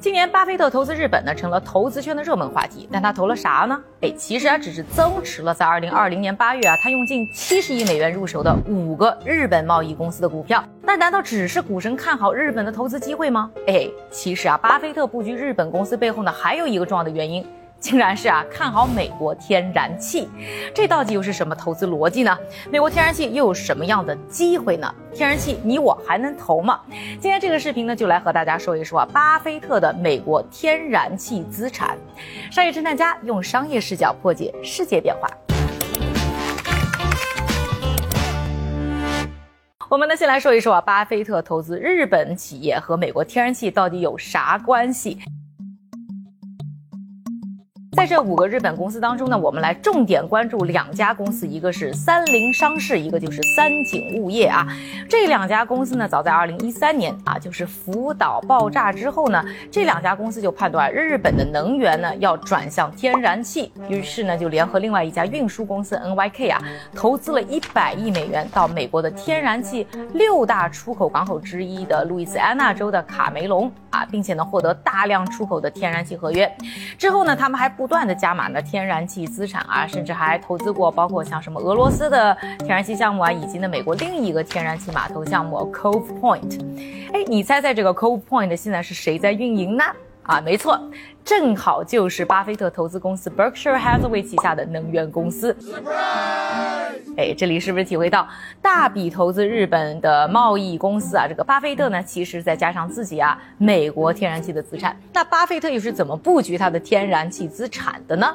[0.00, 2.88] 今年巴菲特投资日本呢，成了投资圈的热门话题。
[2.90, 3.78] 但他投了啥呢？
[4.00, 10.64] 哎，其实啊，只是增持了在二零二零年八月啊，他用近七十亿美元入手的五个日本贸易公司的股票。
[10.80, 13.50] 那难道只是股神看好日本的投资机会吗？
[13.66, 17.44] 哎，其实啊，巴菲特布局日本公司背后呢，还有一个重要的原因。
[17.80, 20.28] 竟然是啊，看好美国天然气，
[20.74, 22.38] 这到底又是什么投资逻辑呢？
[22.70, 24.94] 美国天然气又有什么样的机会呢？
[25.14, 26.78] 天然气你我还能投吗？
[27.18, 31.96] 今天这个视频呢，就来和大家说一说啊，巴菲特的美国天然气资产。
[32.50, 35.26] 商业侦探家用商业视角破解世界变化。
[39.88, 45.18] 我们呢，先来说一说啊，巴菲特投资日本企业和美国天然气到底有啥关系？
[48.00, 54.66] 在这五个日本公司当中呢，我们来重点关注两家公司，一个是三菱商事，一个就是三井物业啊。
[55.06, 66.62] 这两家公司呢，早在二零一三年啊，就是福岛爆炸之后呢，这两家公司就判断日本的能源呢要转向天然气，于是呢就联合另外一家运输公司 NYK 啊，
[66.94, 76.50] 投资了一百亿美元到美国的天然气六大出口港口之一的路易斯安那州的卡梅隆啊，并且呢获得大量出口的天然气合约。
[76.96, 77.89] 之后呢，他们还不。
[77.90, 86.60] 不断的加码呢天然气资产啊，甚至还投资过包括像什么俄罗斯的天然气项目啊，以及呢美国另一个天然气码头项目 Cove Point。
[87.12, 89.82] 哎，你猜猜这个 Cove Point 现在是谁在运营呢？
[90.22, 90.80] 啊，没错，
[91.24, 95.56] 正好就是巴菲特投资公司 Berkshire Hathaway 旗下的能源公司。
[97.20, 98.26] 哎，这里是不是体会到
[98.62, 101.26] 大笔投资日本的贸易公司啊？
[101.28, 104.96] 这个巴菲特呢，其实再加上自己啊，美国天然气的资产。
[105.12, 108.34] 那巴菲特又是怎么布局他的天然气资产的呢？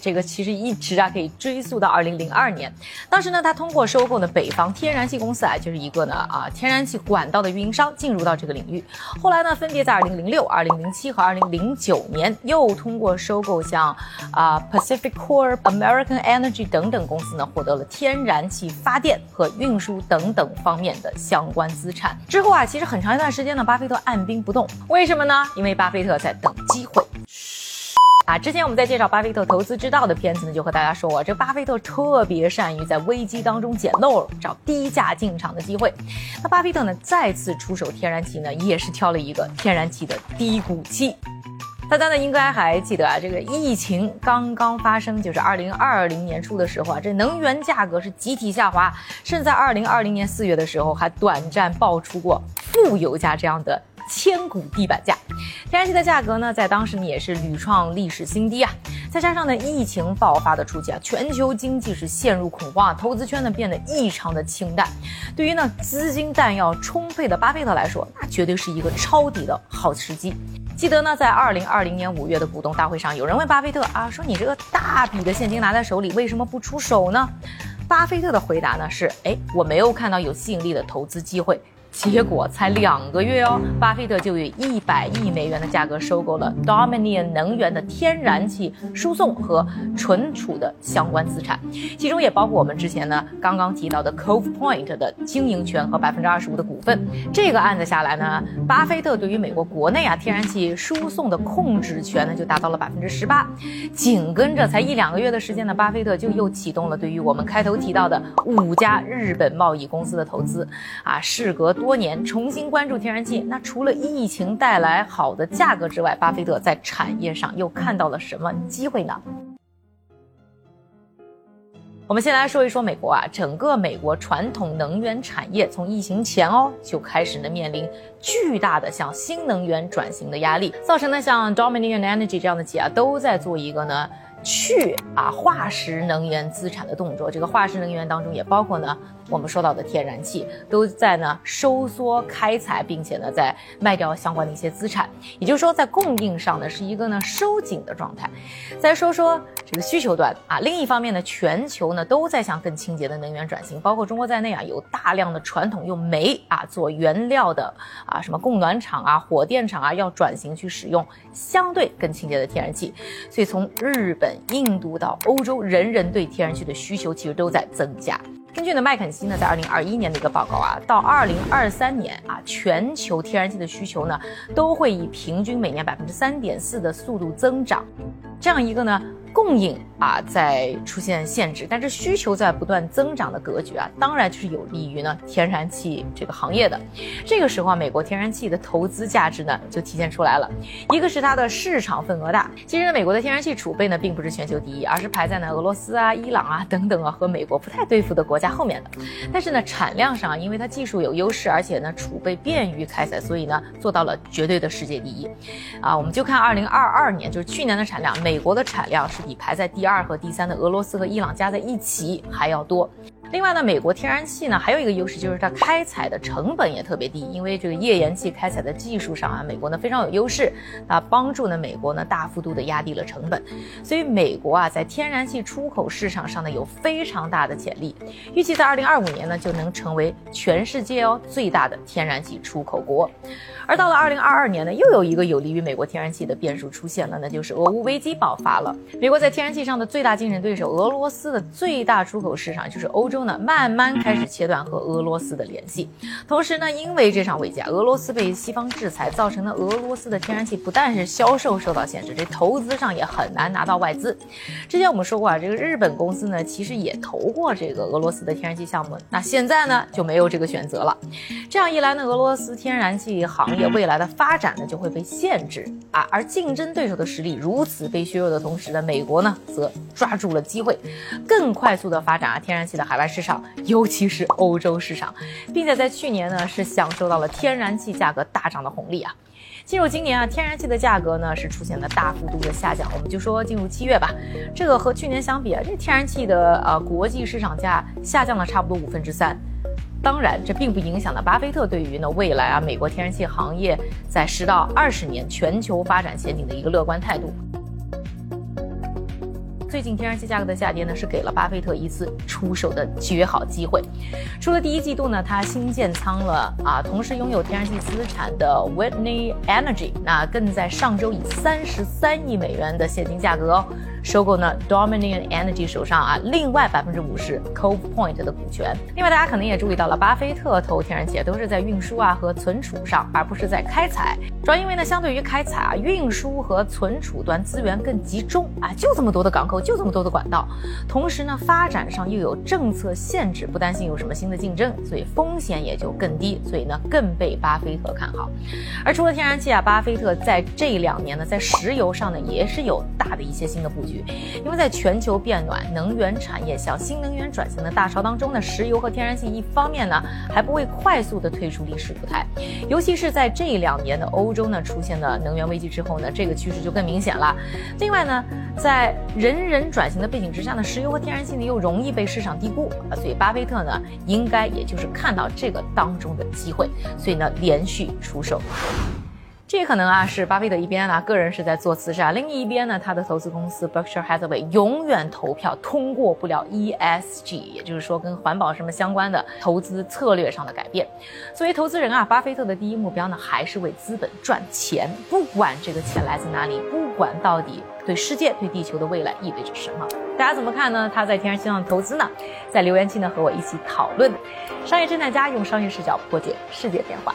[0.00, 2.72] 这个其实一直啊可以追溯到二零零二年，
[3.08, 8.82] 当时呢他通过收购呢北方天然气公司啊，就是一个呢啊天然气管道的运营商进入到这个领域。
[9.22, 13.94] 后来呢分别在二零零六、二零零七和二零零九年又通过收购像
[14.32, 22.16] 啊 Pacific Core、American Energy 等等公司呢，获得了天然气发电和运输等等方面的相关资产。
[22.28, 25.44] 之后啊其实很长一段时间呢巴菲特按兵不动，为什么呢？
[25.56, 27.04] 因为巴菲特在等机会。
[28.30, 35.92] 啊，之前我们在介绍巴菲特投资之道的片子呢，就和大家说过，这巴菲特特别善于在危机当中捡漏，找低价进场的机会。
[36.40, 41.16] 那巴菲特呢，再次出手天然气呢，也是挑了一个天然气的低谷期。
[41.90, 53.82] 大家呢应该还记得啊，这个疫情刚刚发生，就是二零二零年初的时候啊，这能源价格是集体下滑，甚至在二零二零年四月的时候还短暂爆出过负油价这样的。
[54.08, 55.16] 千古地板价，
[55.70, 58.72] 天然气的价格呢，在当时呢也是屡创历史新低啊。
[59.08, 64.88] 再加上呢，疫情爆发的初期啊，全球经济是陷入恐慌啊，投资圈呢变得异常的清淡。
[65.36, 70.34] 对于呢资金弹药充沛的巴菲特来说，那绝对是一个抄底的好时机。
[70.76, 77.28] 记得呢，在二零二零年五月的股东大会上，有人问巴菲特啊，说你这个大笔的现金拿在手里，为什么不出手呢？
[77.86, 81.62] 巴菲特的回答呢是，哎，我没有看到有吸引力的投资机会。
[81.92, 91.58] 结果才两个月哦，巴菲特就以一百亿美元的价格收购了 Dominion 能源的天然气输送和存储的相关资产，
[91.98, 97.04] 其中也包括我们之前呢刚刚提到的 Cove Point 的经营权和百分之二十五的股份。
[97.32, 103.46] 这个案子下来呢，巴菲特对于美国国内啊天然气输送的控制权呢就达到了百分之十八。
[103.92, 110.66] 紧跟着才一两个月的时间呢，巴菲特就又启动了对于我们开头提到的五家日本贸易公司的投资，
[111.02, 111.74] 啊，事隔。
[111.80, 119.18] 多年重新关注天然气，那除了疫情带来好的价格之外，巴菲特在产业上又看到了什么机会呢？
[122.06, 127.88] 我们先来说一说美国啊，整个美国传统能源产业从疫情前哦就开始呢面临
[128.20, 134.10] 巨大的向新能源转型的压力，造成呢像 Dominion Energy 这样的企业啊都在做一个呢。
[134.42, 138.96] 去啊化石能源资产的动作，这个化石能源当中也包括呢
[139.30, 148.28] 我们说到的天然气，都在呢收缩开采，并且呢在卖掉相关的一些资产，也就是说在供应上呢是一个呢收紧的状态。
[148.78, 157.72] 再说说这个需求端啊，另一方面呢全球呢都在向更清洁的能源转型，包括中国在内啊有大量的传统用煤啊做原料的
[158.04, 162.92] 啊什么供暖厂啊火电厂啊要转型去使用相对更清洁的天然气，
[163.30, 164.30] 所以从日本。
[164.50, 168.18] 印度到欧洲，人人对天然气的需求其实都在增加。
[168.52, 174.18] 根据呢麦肯锡呢在二零二一年的一个报告啊，到二零二三年啊，全球天然气的需求呢
[174.54, 177.84] 都会以平均每年百分之三点四的速度增长。
[178.40, 179.00] 这样一个呢
[179.32, 186.80] 供应啊在出现限制，但是需求在不断增长的格局啊，当然就是有利于呢天然气这个行业的。
[187.24, 190.50] 这个时候啊，美国天然气的投资价值呢就体现出来了。
[190.90, 198.90] 一个是它的市场份额大，其实呢，美国的天然气储备呢并不是全球第一，而是排在呢俄罗斯啊、伊朗啊等等啊和美国不太对付的国家后面的。
[199.30, 205.28] 但是呢，产量上因为它技术有优势，而且呢储备便于开采，所以呢做到了绝对的世界第一。
[205.80, 212.88] 啊，我们就看二零二二年，就是去年的产量，美国的产量是比排在第二二和第三的俄罗斯和伊朗加在一起还要多。
[213.32, 220.52] 另外呢，美国天然气呢还有一个优势，就是它开采的成本也特别低，因为这个页岩气开采的技术上啊，美国呢非常有优势，
[220.88, 223.40] 啊帮助呢美国呢大幅度的压低了成本，
[223.84, 227.94] 所以美国啊在天然气出口市场上呢有非常大的潜力，
[228.34, 233.08] 预计在二零二五年呢就能成为全世界哦最大的天然气出口国，
[233.64, 243.19] 而到了二零二二年呢，又有一个有利于美国天然气的变数出现了，那就是俄乌危机爆发了，美国在天然气上的最大竞争对手俄罗斯的最大出口市场就是欧洲。
[243.24, 245.88] 呢，慢慢开始切断和俄罗斯的联系，
[246.26, 254.16] 同时呢，因为这场危机，俄罗斯被西方制裁，造成了俄罗斯的天然气不但是销售受到限制，这投资上也很难拿到外资。
[254.68, 260.96] 之前我们说过啊，这个日本公司呢，其实也投过这个俄罗斯的天然气项目，那现在呢就没有这个选择了。
[261.50, 270.78] 这样一来呢，俄罗斯天然气行业未来的发展呢就会被限制啊，而竞争对手的实力如此被削弱的同时呢，美国呢则抓住了机会，
[271.26, 273.09] 更快速的发展啊天然气的海外。
[273.10, 275.14] 市场，尤其是欧洲市场，
[275.52, 279.14] 并且在去年呢是享受到了天然气价格大涨的红利啊。
[279.64, 282.90] 进入今年啊，天然气的价格呢是出现了大幅度的下降。
[282.94, 284.10] 我们就说进入七月吧，
[284.54, 289.36] 这个和去年相比啊，这天然气的呃国际市场价下降了差不多五分之三。
[290.02, 293.78] 当然，这并不影响了巴菲特对于呢未来啊美国天然气行业
[294.08, 297.30] 在十到二十年全球发展前景的一个乐观态度。
[299.70, 303.80] 最近天然气价格的下跌呢，是给了巴菲特一次出手的绝好机会。
[304.40, 313.64] 除了第一季度呢，他新建仓了啊，同时拥有天然气资产的 Whitney Energy，那更在上周以三十三亿美元的现金价格哦。
[314.02, 318.74] 收购呢，Dominion Energy 手上啊，另外百分之五十 Cove Point 的股权。
[318.96, 324.16] 另外，大家可能也注意到了，巴菲特投天然气都是在运输啊和存储上，而不是在开采。
[324.42, 330.48] 主要因为呢，相对于开采啊，运输和存储端资源更集中啊，就这么多的港口，就这么多的管道。
[330.88, 338.30] 同时呢，发展上又有政策限制，不担心有什么新的竞争，所以风险也就更低，所以呢，更被巴菲特看好。
[338.84, 343.89] 而除了天然气啊，巴菲特在这两年呢，在石油上呢，也是有大的一些新的布局。
[344.44, 352.26] 因为在全球变暖、能源产业向新能源转型的大潮当中呢，石油和天然气一方面呢还不会快速的退出历史舞台，
[352.68, 357.34] 尤其是在这两年的欧洲呢出现了能源危机之后呢，这个趋势就更明显了。
[357.78, 358.24] 另外呢，
[358.56, 368.40] 在人人转型的背景之下呢，石油和天然气呢又容易被市场低估啊，所以巴菲特呢应该也就是看到这个当中的机会，所以呢连续出手。
[369.50, 380.86] 这可能啊是巴菲特一边呢个人是在做慈善，另一边呢他的投资公司 Berkshire Hathaway 永远投票通过不了 ESG，也就是说跟环保什么相关的投资策略上的改变。
[381.34, 390.88] 作为投资人啊，巴菲特的第一目标呢还是为资本赚钱，不管这个钱来自哪里，不管到底对世界对地球的未来意味着什么，大家怎么看呢？
[390.94, 392.08] 他在天然气上的投资呢？
[392.52, 394.12] 在留言区呢和我一起讨论。
[394.64, 397.12] 商业侦探家用商业视角破解世界变化。